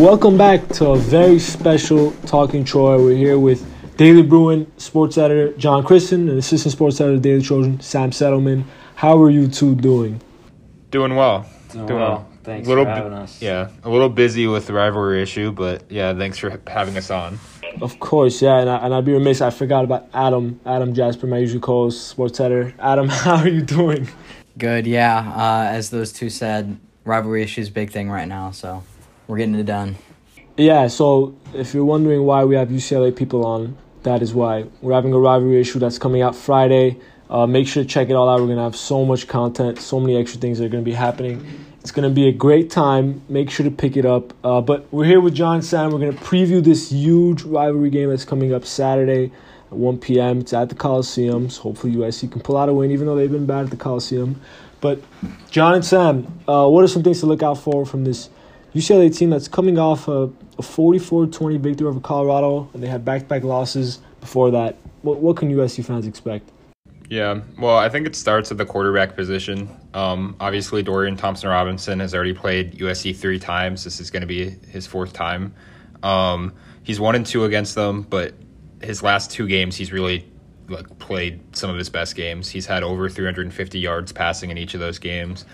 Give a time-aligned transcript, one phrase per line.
[0.00, 2.96] Welcome back to a very special Talking Troy.
[2.96, 3.66] We're here with
[3.98, 8.64] Daily Bruin sports editor John Christen and assistant sports editor Daily Trojan Sam Settleman.
[8.94, 10.22] How are you two doing?
[10.90, 11.44] Doing well.
[11.70, 12.26] Doing Doing well.
[12.44, 13.42] Thanks little for bi- having us.
[13.42, 17.38] Yeah, a little busy with the rivalry issue, but yeah, thanks for having us on.
[17.82, 19.42] Of course, yeah, and, I, and I'd be remiss.
[19.42, 22.72] I forgot about Adam, Adam Jasper, my usual co-host, sports editor.
[22.78, 24.08] Adam, how are you doing?
[24.56, 25.30] Good, yeah.
[25.36, 28.82] Uh, as those two said, rivalry issue issues big thing right now, so
[29.30, 29.96] we're getting it done.
[30.56, 34.64] Yeah, so if you're wondering why we have UCLA people on, that is why.
[34.82, 36.98] We're having a rivalry issue that's coming out Friday.
[37.30, 38.40] Uh, make sure to check it all out.
[38.40, 40.90] We're going to have so much content, so many extra things that are going to
[40.90, 41.46] be happening.
[41.80, 43.22] It's going to be a great time.
[43.28, 44.34] Make sure to pick it up.
[44.44, 45.92] Uh, but we're here with John Sam.
[45.92, 49.30] We're going to preview this huge rivalry game that's coming up Saturday
[49.70, 50.40] at 1 p.m.
[50.40, 51.50] It's at the Coliseum.
[51.50, 53.76] So hopefully USC can pull out a win, even though they've been bad at the
[53.76, 54.40] Coliseum.
[54.80, 55.00] But
[55.50, 58.28] John and Sam, uh, what are some things to look out for from this
[58.74, 60.24] UCLA team that's coming off a,
[60.58, 64.76] a 44-20 victory over Colorado, and they had back-to-back losses before that.
[65.02, 66.50] What, what can USC fans expect?
[67.08, 69.68] Yeah, well, I think it starts at the quarterback position.
[69.94, 73.82] Um, obviously, Dorian Thompson Robinson has already played USC three times.
[73.82, 75.52] This is going to be his fourth time.
[76.04, 76.54] Um,
[76.84, 78.34] he's one and two against them, but
[78.80, 80.24] his last two games, he's really
[80.68, 82.48] like played some of his best games.
[82.48, 85.44] He's had over 350 yards passing in each of those games.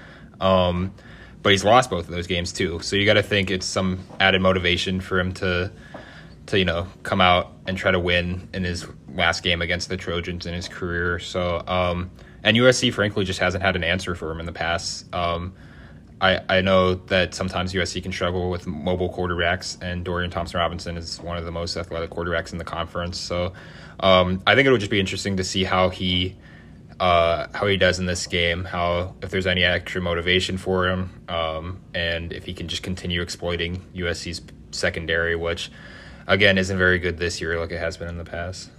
[0.43, 0.93] Um,
[1.43, 2.81] but he's lost both of those games too.
[2.81, 5.71] So you got to think it's some added motivation for him to
[6.47, 9.97] to you know come out and try to win in his last game against the
[9.97, 11.19] Trojans in his career.
[11.19, 12.11] So um,
[12.43, 15.13] and USC frankly just hasn't had an answer for him in the past.
[15.15, 15.55] Um,
[16.21, 20.97] I I know that sometimes USC can struggle with mobile quarterbacks, and Dorian Thompson Robinson
[20.97, 23.19] is one of the most athletic quarterbacks in the conference.
[23.19, 23.53] So
[24.01, 26.37] um, I think it would just be interesting to see how he.
[26.99, 31.11] Uh, how he does in this game, how if there's any extra motivation for him,
[31.29, 35.71] um, and if he can just continue exploiting USC's secondary, which
[36.27, 38.71] again isn't very good this year like it has been in the past.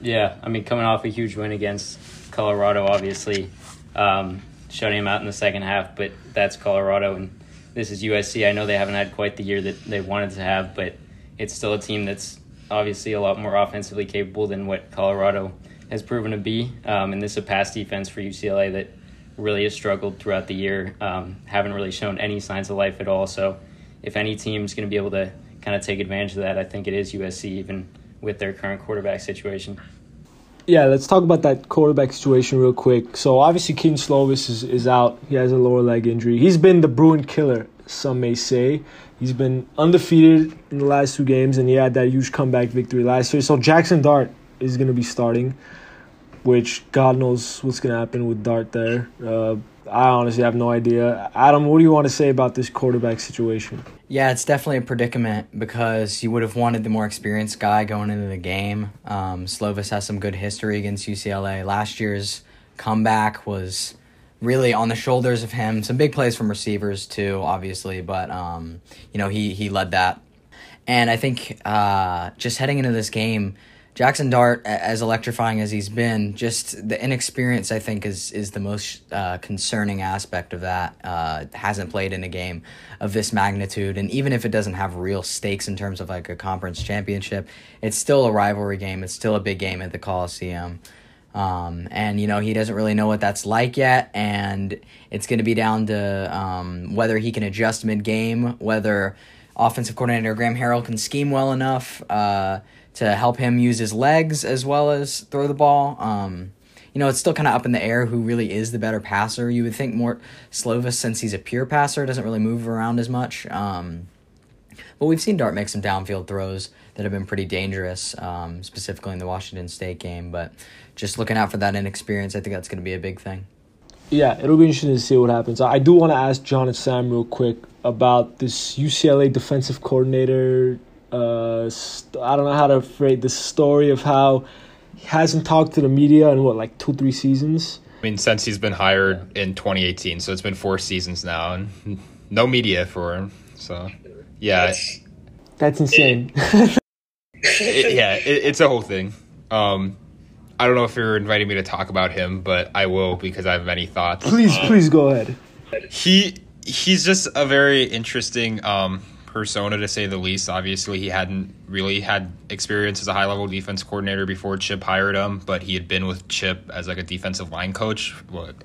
[0.00, 1.98] Yeah, I mean, coming off a huge win against
[2.30, 3.50] Colorado, obviously,
[3.96, 7.40] um, shutting him out in the second half, but that's Colorado, and
[7.74, 8.48] this is USC.
[8.48, 10.96] I know they haven't had quite the year that they wanted to have, but
[11.36, 12.38] it's still a team that's
[12.70, 15.52] obviously a lot more offensively capable than what Colorado
[15.90, 16.72] has proven to be.
[16.84, 18.90] Um, and this is a pass defense for UCLA that
[19.36, 23.08] really has struggled throughout the year, um, haven't really shown any signs of life at
[23.08, 23.26] all.
[23.26, 23.58] So,
[24.02, 26.64] if any team's going to be able to kind of take advantage of that, I
[26.64, 27.88] think it is USC, even
[28.20, 29.80] with their current quarterback situation.
[30.66, 33.16] Yeah, let's talk about that quarterback situation real quick.
[33.16, 35.18] So obviously, Kedon Slovis is, is out.
[35.28, 36.38] He has a lower leg injury.
[36.38, 38.82] He's been the Bruin killer, some may say.
[39.18, 43.02] He's been undefeated in the last two games, and he had that huge comeback victory
[43.02, 43.42] last year.
[43.42, 45.56] So Jackson Dart is going to be starting,
[46.42, 49.08] which God knows what's going to happen with Dart there.
[49.24, 49.56] Uh,
[49.90, 51.30] I honestly have no idea.
[51.34, 53.82] Adam, what do you want to say about this quarterback situation?
[54.08, 58.10] Yeah, it's definitely a predicament because you would have wanted the more experienced guy going
[58.10, 58.92] into the game.
[59.04, 61.64] Um, Slovis has some good history against UCLA.
[61.64, 62.42] Last year's
[62.76, 63.94] comeback was
[64.40, 65.82] really on the shoulders of him.
[65.82, 68.80] Some big plays from receivers too, obviously, but um,
[69.12, 70.20] you know he he led that.
[70.86, 73.56] And I think uh, just heading into this game,
[73.94, 78.60] Jackson Dart, as electrifying as he's been, just the inexperience I think is is the
[78.60, 80.96] most uh, concerning aspect of that.
[81.02, 82.62] Uh, hasn't played in a game
[83.00, 86.28] of this magnitude, and even if it doesn't have real stakes in terms of like
[86.28, 87.48] a conference championship,
[87.82, 89.02] it's still a rivalry game.
[89.02, 90.80] It's still a big game at the Coliseum.
[91.34, 94.80] Um, and you know he doesn't really know what that's like yet, and
[95.10, 99.14] it's going to be down to um, whether he can adjust mid game, whether
[99.56, 102.60] offensive coordinator Graham Harrell can scheme well enough uh,
[102.94, 105.96] to help him use his legs as well as throw the ball.
[106.00, 106.52] Um,
[106.94, 108.98] you know, it's still kind of up in the air who really is the better
[108.98, 109.50] passer.
[109.50, 113.08] You would think more Slovis, since he's a pure passer, doesn't really move around as
[113.08, 113.46] much.
[113.48, 114.08] Um,
[114.98, 119.12] but we've seen Dart make some downfield throws that have been pretty dangerous, um, specifically
[119.12, 120.32] in the Washington State game.
[120.32, 120.52] But
[120.98, 123.46] just looking out for that inexperience, I think that's going to be a big thing.
[124.10, 125.60] Yeah, it'll be interesting to see what happens.
[125.60, 130.78] I do want to ask John and Sam real quick about this UCLA defensive coordinator.
[131.12, 134.44] Uh, st- I don't know how to phrase the story of how
[134.96, 137.80] he hasn't talked to the media in what like two, three seasons.
[138.00, 142.00] I mean, since he's been hired in 2018, so it's been four seasons now, and
[142.30, 143.30] no media for him.
[143.54, 143.88] So,
[144.40, 144.72] yeah,
[145.58, 146.32] That's insane.
[147.34, 149.12] it, yeah, it, it's a whole thing.
[149.50, 149.96] Um,
[150.60, 153.46] I don't know if you're inviting me to talk about him, but I will because
[153.46, 154.28] I have many thoughts.
[154.28, 155.36] please, Um, please go ahead.
[155.90, 156.34] he
[156.64, 160.48] he's just a very interesting um, persona to say the least.
[160.48, 165.14] Obviously, he hadn't really had experience as a high level defense coordinator before Chip hired
[165.14, 168.14] him, but he had been with Chip as like a defensive line coach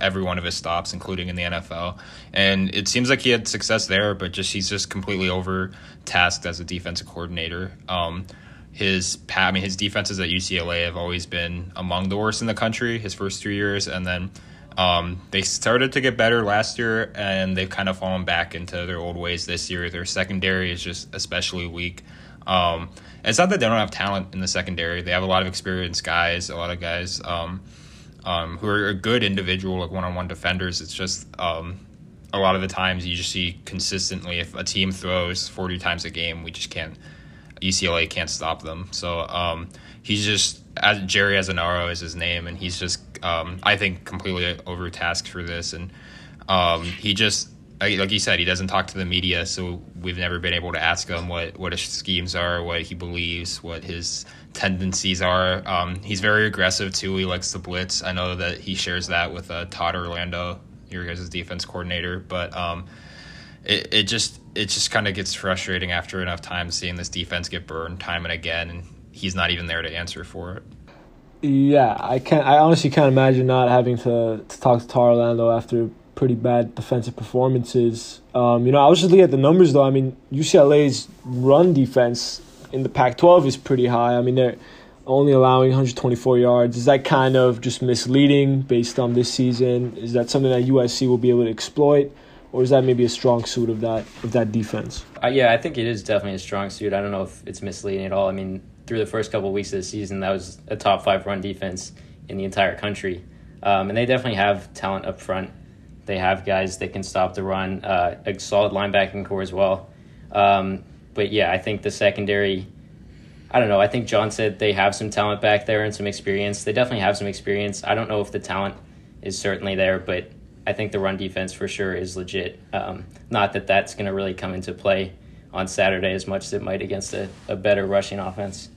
[0.02, 2.00] every one of his stops, including in the NFL.
[2.34, 6.60] And it seems like he had success there, but just he's just completely overtasked as
[6.60, 7.74] a defensive coordinator.
[7.88, 8.26] Um,
[8.74, 12.56] his I mean his defenses at UCLA have always been among the worst in the
[12.56, 14.32] country his first three years, and then
[14.78, 18.86] um, they started to get better last year, and they've kind of fallen back into
[18.88, 19.90] their old ways this year.
[19.92, 22.04] Their secondary is just especially weak.
[22.48, 22.90] Um,
[23.24, 25.48] it's not that they don't have talent in the secondary; they have a lot of
[25.48, 27.62] experienced guys, a lot of guys um,
[28.26, 30.82] um who are good individual, like one-on-one defenders.
[30.82, 31.78] It's just um,
[32.34, 36.06] a lot of the times you just see consistently if a team throws forty times
[36.06, 36.98] a game, we just can't.
[37.64, 38.90] UCLA can't stop them.
[38.92, 39.70] So um,
[40.02, 44.58] he's just as Jerry Azzinaro is his name, and he's just um, I think completely
[44.66, 45.92] overtasked for this, and
[46.48, 47.50] um, he just
[47.82, 50.82] like you said, he doesn't talk to the media, so we've never been able to
[50.82, 55.68] ask him what what his schemes are, what he believes, what his tendencies are.
[55.68, 57.16] Um, he's very aggressive too.
[57.18, 58.04] He likes to blitz.
[58.04, 62.56] I know that he shares that with uh, Todd Orlando, your guys' defense coordinator, but
[62.56, 62.86] um,
[63.66, 67.50] it it just it just kind of gets frustrating after enough time seeing this defense
[67.50, 70.64] get burned time and again, and he's not even there to answer for it.
[71.42, 72.46] Yeah, I can't.
[72.46, 76.76] I honestly can't imagine not having to, to talk to Todd Orlando after pretty bad
[76.76, 78.22] defensive performances.
[78.34, 79.84] Um, you know, I was just looking at the numbers though.
[79.84, 82.42] I mean, UCLA's run defense
[82.72, 84.16] in the Pac-12 is pretty high.
[84.16, 84.56] I mean, they're
[85.06, 86.78] only allowing 124 yards.
[86.78, 89.98] Is that kind of just misleading based on this season?
[89.98, 92.12] Is that something that USC will be able to exploit?
[92.54, 95.04] Or is that maybe a strong suit of that of that defense?
[95.22, 96.94] Uh, yeah, I think it is definitely a strong suit.
[96.94, 98.30] I don't know if it's misleading at all.
[98.30, 101.04] I mean, through the first couple of weeks of the season, that was a top
[101.04, 101.92] five run defense
[102.30, 103.26] in the entire country,
[103.64, 105.52] um, and they definitely have talent up front.
[106.06, 109.90] They have guys that can stop the run, uh, a solid linebacking core as well.
[110.32, 110.84] Um,
[111.14, 112.68] but yeah, I think the secondary.
[113.50, 113.80] I don't know.
[113.80, 116.64] I think John said they have some talent back there and some experience.
[116.64, 117.84] They definitely have some experience.
[117.84, 118.76] I don't know if the talent
[119.22, 120.32] is certainly there, but
[120.66, 122.60] I think the run defense for sure is legit.
[122.72, 125.14] Um, not that that's going to really come into play
[125.54, 128.70] on Saturday as much as it might against a, a better rushing offense.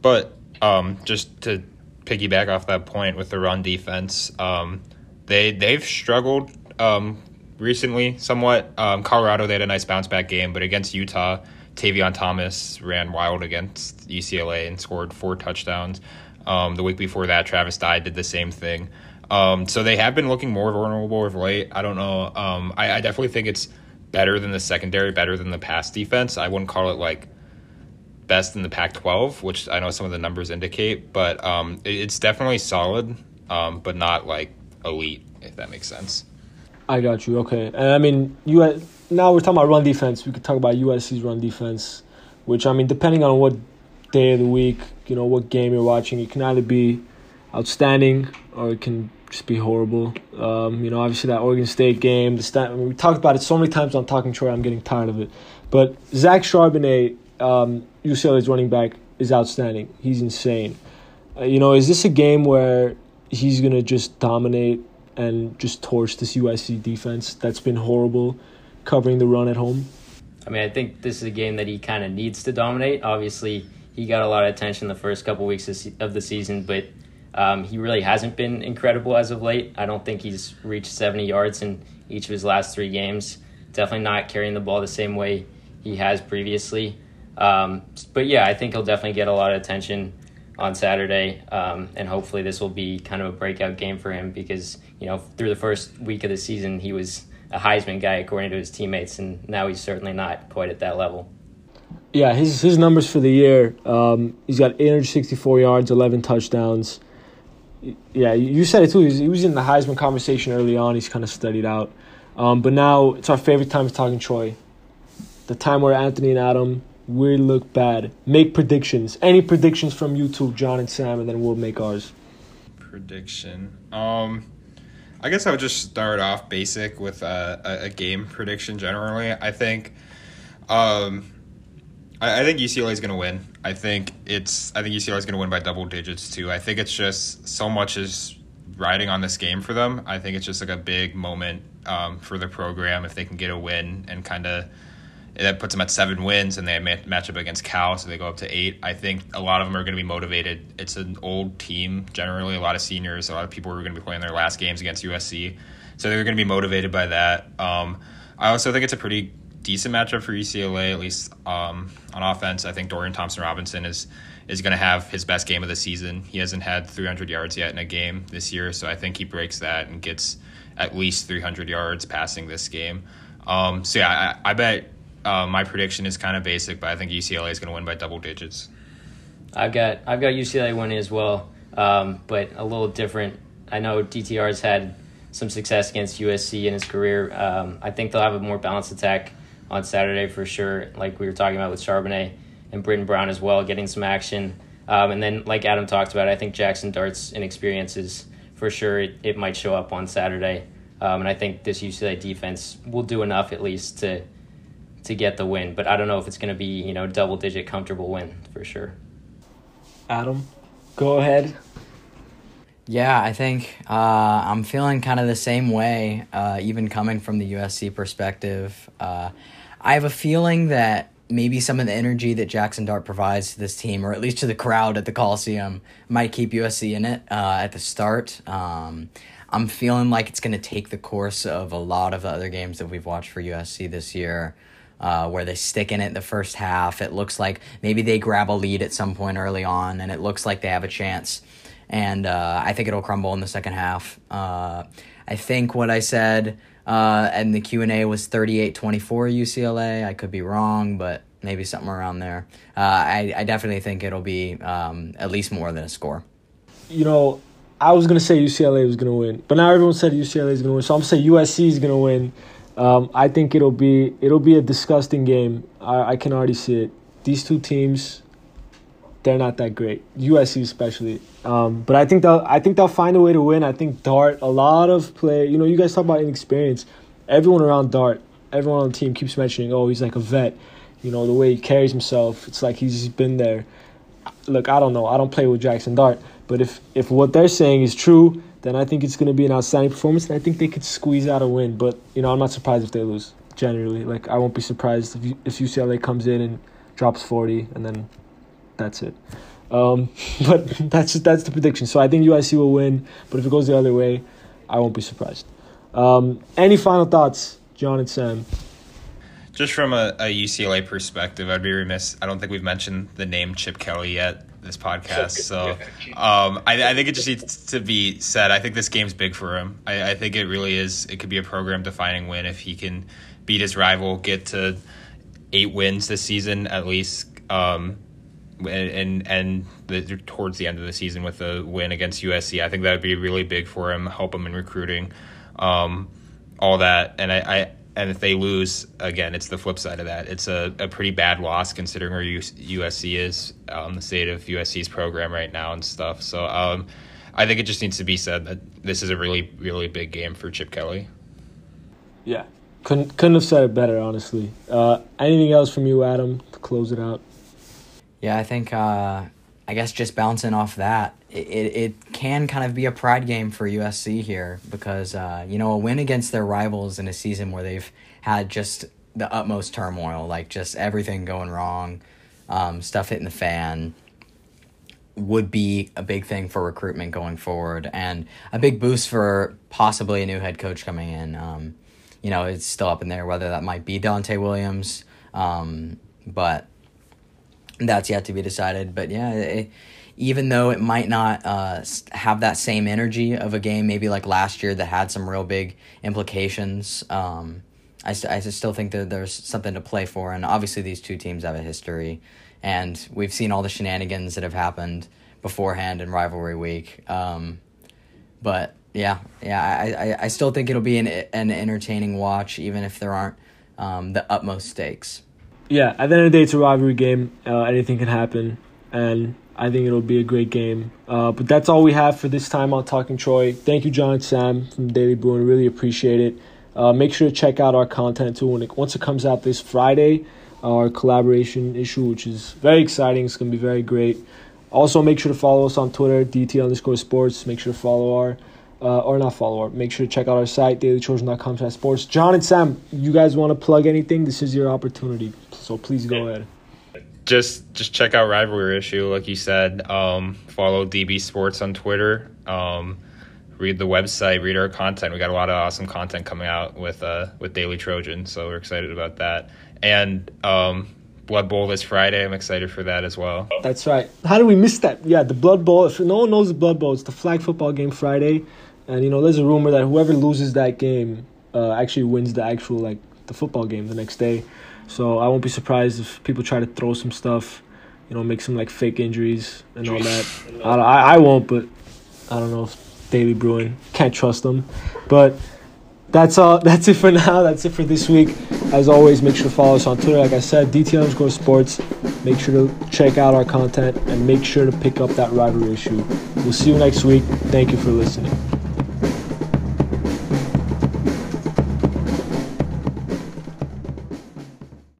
[0.00, 1.62] But um, just to
[2.04, 4.82] piggyback off that point with the run defense, um,
[5.26, 7.22] they they've struggled um,
[7.58, 8.72] recently somewhat.
[8.76, 11.38] Um, Colorado they had a nice bounce back game, but against Utah,
[11.76, 16.00] Tavion Thomas ran wild against UCLA and scored four touchdowns.
[16.46, 18.88] Um, the week before that, Travis Dye did the same thing.
[19.32, 21.68] Um, so they have been looking more vulnerable of late.
[21.72, 22.30] I don't know.
[22.34, 23.66] Um, I, I, definitely think it's
[24.10, 26.36] better than the secondary, better than the pass defense.
[26.36, 27.28] I wouldn't call it like
[28.26, 31.94] best in the Pac-12, which I know some of the numbers indicate, but um, it,
[31.94, 33.16] it's definitely solid,
[33.48, 34.52] um, but not like
[34.84, 36.26] elite, if that makes sense.
[36.86, 37.38] I got you.
[37.38, 40.26] Okay, and I mean, you now we're talking about run defense.
[40.26, 42.02] We could talk about USC's run defense,
[42.44, 43.56] which I mean, depending on what
[44.10, 47.00] day of the week, you know, what game you're watching, it can either be
[47.54, 50.12] outstanding or it can just be horrible.
[50.36, 53.56] Um, you know, obviously that Oregon State game, the stat, we talked about it so
[53.56, 55.30] many times on Talking Troy, I'm getting tired of it.
[55.70, 59.92] But Zach Charbonnet, um, UCLA's running back, is outstanding.
[60.00, 60.76] He's insane.
[61.36, 62.94] Uh, you know, is this a game where
[63.30, 64.80] he's to just dominate
[65.16, 68.38] and just torch this USC defense that's been horrible
[68.84, 69.86] covering the run at home?
[70.46, 73.02] I mean, I think this is a game that he kind of needs to dominate.
[73.02, 76.84] Obviously, he got a lot of attention the first couple weeks of the season, but
[77.34, 79.74] um, he really hasn't been incredible as of late.
[79.76, 83.38] I don't think he's reached 70 yards in each of his last three games.
[83.72, 85.46] Definitely not carrying the ball the same way
[85.82, 86.98] he has previously.
[87.38, 90.12] Um, but yeah, I think he'll definitely get a lot of attention
[90.58, 94.30] on Saturday, um, and hopefully this will be kind of a breakout game for him
[94.30, 98.16] because you know through the first week of the season he was a Heisman guy
[98.16, 101.32] according to his teammates, and now he's certainly not quite at that level.
[102.12, 107.00] Yeah, his his numbers for the year, um, he's got 864 yards, 11 touchdowns
[108.12, 109.00] yeah, you said it too.
[109.00, 110.94] He was, in the Heisman conversation early on.
[110.94, 111.90] He's kind of studied out.
[112.36, 114.54] Um, but now it's our favorite time of talking Troy.
[115.48, 118.12] The time where Anthony and Adam we look bad.
[118.26, 119.18] Make predictions.
[119.22, 122.12] Any predictions from you two, John and Sam, and then we'll make ours.
[122.78, 123.76] Prediction.
[123.92, 124.44] Um,
[125.20, 128.78] I guess I would just start off basic with a, a, a game prediction.
[128.78, 129.94] Generally, I think,
[130.68, 131.32] um,
[132.22, 133.44] I, I think UCLA is going to win.
[133.62, 136.50] I think it's I think UCLA is going to win by double digits too.
[136.50, 138.38] I think it's just so much is
[138.76, 140.02] riding on this game for them.
[140.06, 143.36] I think it's just like a big moment um, for the program if they can
[143.36, 144.66] get a win and kind of
[145.34, 148.28] that puts them at seven wins and they match up against Cal, so they go
[148.28, 148.78] up to eight.
[148.82, 150.74] I think a lot of them are going to be motivated.
[150.78, 153.82] It's an old team, generally, a lot of seniors, a lot of people who are
[153.82, 155.56] going to be playing their last games against USC,
[155.96, 157.46] so they're going to be motivated by that.
[157.58, 158.00] Um,
[158.38, 162.64] I also think it's a pretty decent matchup for UCLA, at least um, on offense.
[162.64, 164.06] I think Dorian Thompson Robinson is
[164.48, 166.22] is going to have his best game of the season.
[166.22, 169.24] He hasn't had 300 yards yet in a game this year, so I think he
[169.24, 170.36] breaks that and gets
[170.76, 173.04] at least 300 yards passing this game.
[173.46, 174.90] Um, so yeah, I, I bet
[175.24, 177.84] uh, my prediction is kind of basic, but I think UCLA is going to win
[177.84, 178.68] by double digits.
[179.54, 183.38] I've got I've got UCLA winning as well, um, but a little different.
[183.70, 184.94] I know DTR's had
[185.30, 187.32] some success against USC in his career.
[187.34, 189.32] Um, I think they'll have a more balanced attack
[189.72, 192.32] on Saturday for sure, like we were talking about with Charbonnet
[192.70, 194.54] and Brittain Brown as well, getting some action.
[194.86, 199.00] Um, and then, like Adam talked about, I think Jackson Dart's inexperience is for sure
[199.00, 200.66] it, it might show up on Saturday.
[201.00, 204.22] Um, and I think this UCLA defense will do enough at least to
[205.04, 205.74] to get the win.
[205.74, 208.36] But I don't know if it's going to be you know double digit comfortable win
[208.52, 208.92] for sure.
[210.08, 210.46] Adam,
[210.96, 211.56] go ahead.
[212.86, 217.38] Yeah, I think uh, I'm feeling kind of the same way, uh, even coming from
[217.38, 218.90] the USC perspective.
[219.00, 219.30] Uh,
[219.84, 223.58] I have a feeling that maybe some of the energy that Jackson Dart provides to
[223.58, 227.04] this team, or at least to the crowd at the Coliseum, might keep USC in
[227.04, 228.40] it uh, at the start.
[228.46, 229.10] Um,
[229.50, 232.48] I'm feeling like it's going to take the course of a lot of the other
[232.48, 234.54] games that we've watched for USC this year.
[235.00, 237.02] Uh, where they stick in it the first half.
[237.02, 240.20] It looks like maybe they grab a lead at some point early on, and it
[240.20, 241.42] looks like they have a chance
[241.92, 244.18] and uh, I think it'll crumble in the second half.
[244.30, 244.84] Uh,
[245.28, 250.04] I think what I said uh, in the Q and A was 38-24 UCLA.
[250.04, 252.46] I could be wrong, but maybe something around there.
[252.76, 256.24] Uh, I, I definitely think it'll be um, at least more than a score.
[256.88, 257.40] You know,
[257.78, 260.74] I was gonna say UCLA was gonna win, but now everyone said UCLA is gonna
[260.74, 262.32] win, so I'm gonna say USC is gonna win.
[262.76, 265.68] Um, I think it'll be it'll be a disgusting game.
[265.80, 266.90] I, I can already see it.
[267.24, 268.22] These two teams
[269.22, 270.02] they're not that great.
[270.18, 271.20] USC especially.
[271.44, 273.62] Um, but I think they'll I think they'll find a way to win.
[273.62, 275.46] I think Dart, a lot of play.
[275.46, 276.86] You know, you guys talk about inexperience.
[277.28, 278.20] Everyone around Dart,
[278.52, 280.56] everyone on the team keeps mentioning, oh, he's like a vet.
[281.02, 283.64] You know, the way he carries himself, it's like he's been there.
[284.46, 285.06] Look, I don't know.
[285.06, 288.76] I don't play with Jackson Dart, but if if what they're saying is true, then
[288.76, 291.26] I think it's going to be an outstanding performance, and I think they could squeeze
[291.28, 291.76] out a win.
[291.76, 293.34] But you know, I'm not surprised if they lose.
[293.56, 296.58] Generally, like I won't be surprised if if UCLA comes in and
[296.96, 298.08] drops 40, and then
[298.82, 299.14] that's it.
[299.70, 300.10] Um,
[300.46, 301.86] but that's that's the prediction.
[301.86, 303.06] So I think USC will win.
[303.30, 304.22] But if it goes the other way,
[304.68, 305.46] I won't be surprised.
[305.94, 308.44] Um, any final thoughts, John and Sam?
[309.52, 312.16] Just from a, a, UCLA perspective, I'd be remiss.
[312.22, 315.32] I don't think we've mentioned the name Chip Kelly yet this podcast.
[315.32, 315.72] So
[316.16, 318.50] um, I, I, think it just needs to be said.
[318.50, 319.80] I think this game's big for him.
[319.86, 321.04] I, I think it really is.
[321.06, 323.04] It could be a program defining win if he can
[323.44, 324.78] beat his rival, get to
[325.52, 327.28] eight wins this season at least.
[327.50, 327.98] Um,
[328.66, 332.62] and and the, towards the end of the season with a win against USC.
[332.62, 335.12] I think that would be really big for him, help him in recruiting,
[335.58, 336.08] um,
[336.58, 337.14] all that.
[337.18, 340.28] And I, I, and if they lose again, it's the flip side of that.
[340.28, 344.88] It's a, a pretty bad loss considering where USC is, um, the state of USC's
[344.88, 346.22] program right now and stuff.
[346.22, 346.86] So um,
[347.34, 350.10] I think it just needs to be said that this is a really really big
[350.10, 351.08] game for Chip Kelly.
[352.24, 352.44] Yeah,
[352.84, 354.50] couldn't couldn't have said it better, honestly.
[354.70, 357.20] Uh, anything else from you, Adam, to close it out?
[358.22, 359.24] Yeah, I think uh,
[359.68, 363.50] I guess just bouncing off that, it, it can kind of be a pride game
[363.50, 367.50] for USC here because uh, you know a win against their rivals in a season
[367.50, 368.84] where they've had just
[369.16, 372.00] the utmost turmoil, like just everything going wrong,
[372.48, 373.92] um, stuff hitting the fan,
[375.16, 380.22] would be a big thing for recruitment going forward and a big boost for possibly
[380.22, 381.34] a new head coach coming in.
[381.34, 381.74] Um,
[382.22, 386.68] you know, it's still up in there whether that might be Donte Williams, um, but
[387.78, 388.94] that's yet to be decided.
[388.94, 389.70] But yeah, it,
[390.16, 394.26] even though it might not uh, have that same energy of a game, maybe like
[394.26, 397.04] last year that had some real big implications.
[397.08, 397.62] Um,
[398.04, 401.16] I, st- I still think that there's something to play for, and obviously these two
[401.16, 402.20] teams have a history,
[402.62, 405.08] and we've seen all the shenanigans that have happened
[405.40, 407.08] beforehand in rivalry week.
[407.08, 407.60] Um,
[408.42, 412.84] but yeah, yeah, I, I, I still think it'll be an an entertaining watch, even
[412.84, 413.36] if there aren't
[413.78, 415.22] um, the utmost stakes
[415.68, 417.32] yeah, at the end of the day, it's a rivalry game.
[417.46, 418.58] Uh, anything can happen,
[418.92, 420.92] and I think it'll be a great game.
[421.08, 423.52] Uh, but that's all we have for this time on Talking Troy.
[423.52, 425.46] Thank you, John and Sam from Daily Bruin.
[425.46, 426.38] Really appreciate it.
[426.74, 429.42] Uh, make sure to check out our content too when it, once it comes out
[429.42, 430.24] this Friday.
[430.62, 433.24] Our collaboration issue, which is very exciting.
[433.24, 434.16] It's going to be very great.
[434.70, 437.46] Also, make sure to follow us on Twitter, DT underscore sports.
[437.46, 438.38] Make sure to follow our
[438.80, 439.72] uh, or not follow up.
[439.72, 442.04] Make sure to check out our site, dailytrojan.com slash sports.
[442.04, 444.24] John and Sam, you guys want to plug anything?
[444.24, 445.32] This is your opportunity.
[445.62, 446.46] So please go ahead.
[447.24, 449.88] Just just check out Rivalry Issue, like you said.
[449.88, 452.30] Um, follow DB Sports on Twitter.
[452.46, 452.98] Um,
[453.58, 455.12] read the website, read our content.
[455.12, 458.48] We got a lot of awesome content coming out with uh, with Daily Trojan, so
[458.48, 459.50] we're excited about that.
[459.82, 460.88] And um,
[461.26, 462.24] Blood Bowl this Friday.
[462.24, 463.48] I'm excited for that as well.
[463.62, 464.10] That's right.
[464.24, 465.04] How did we miss that?
[465.04, 465.86] Yeah, the Blood Bowl.
[465.86, 468.44] If no one knows the Blood Bowl, it's the flag football game Friday,
[468.88, 472.42] and you know there's a rumor that whoever loses that game uh, actually wins the
[472.42, 474.42] actual like the football game the next day.
[474.88, 477.62] So I won't be surprised if people try to throw some stuff,
[478.08, 480.26] you know, make some like fake injuries and all that.
[480.64, 481.66] I, I, I won't, but
[482.30, 482.64] I don't know.
[482.64, 484.66] If Daily Bruin can't trust them,
[485.08, 485.36] but
[486.12, 486.58] that's all.
[486.62, 487.42] That's it for now.
[487.42, 488.28] That's it for this week.
[488.72, 490.18] As always, make sure to follow us on Twitter.
[490.18, 491.80] Like I said, DT underscore sports.
[492.24, 495.72] Make sure to check out our content and make sure to pick up that rivalry
[495.72, 496.04] issue.
[496.36, 497.22] We'll see you next week.
[497.50, 498.32] Thank you for listening.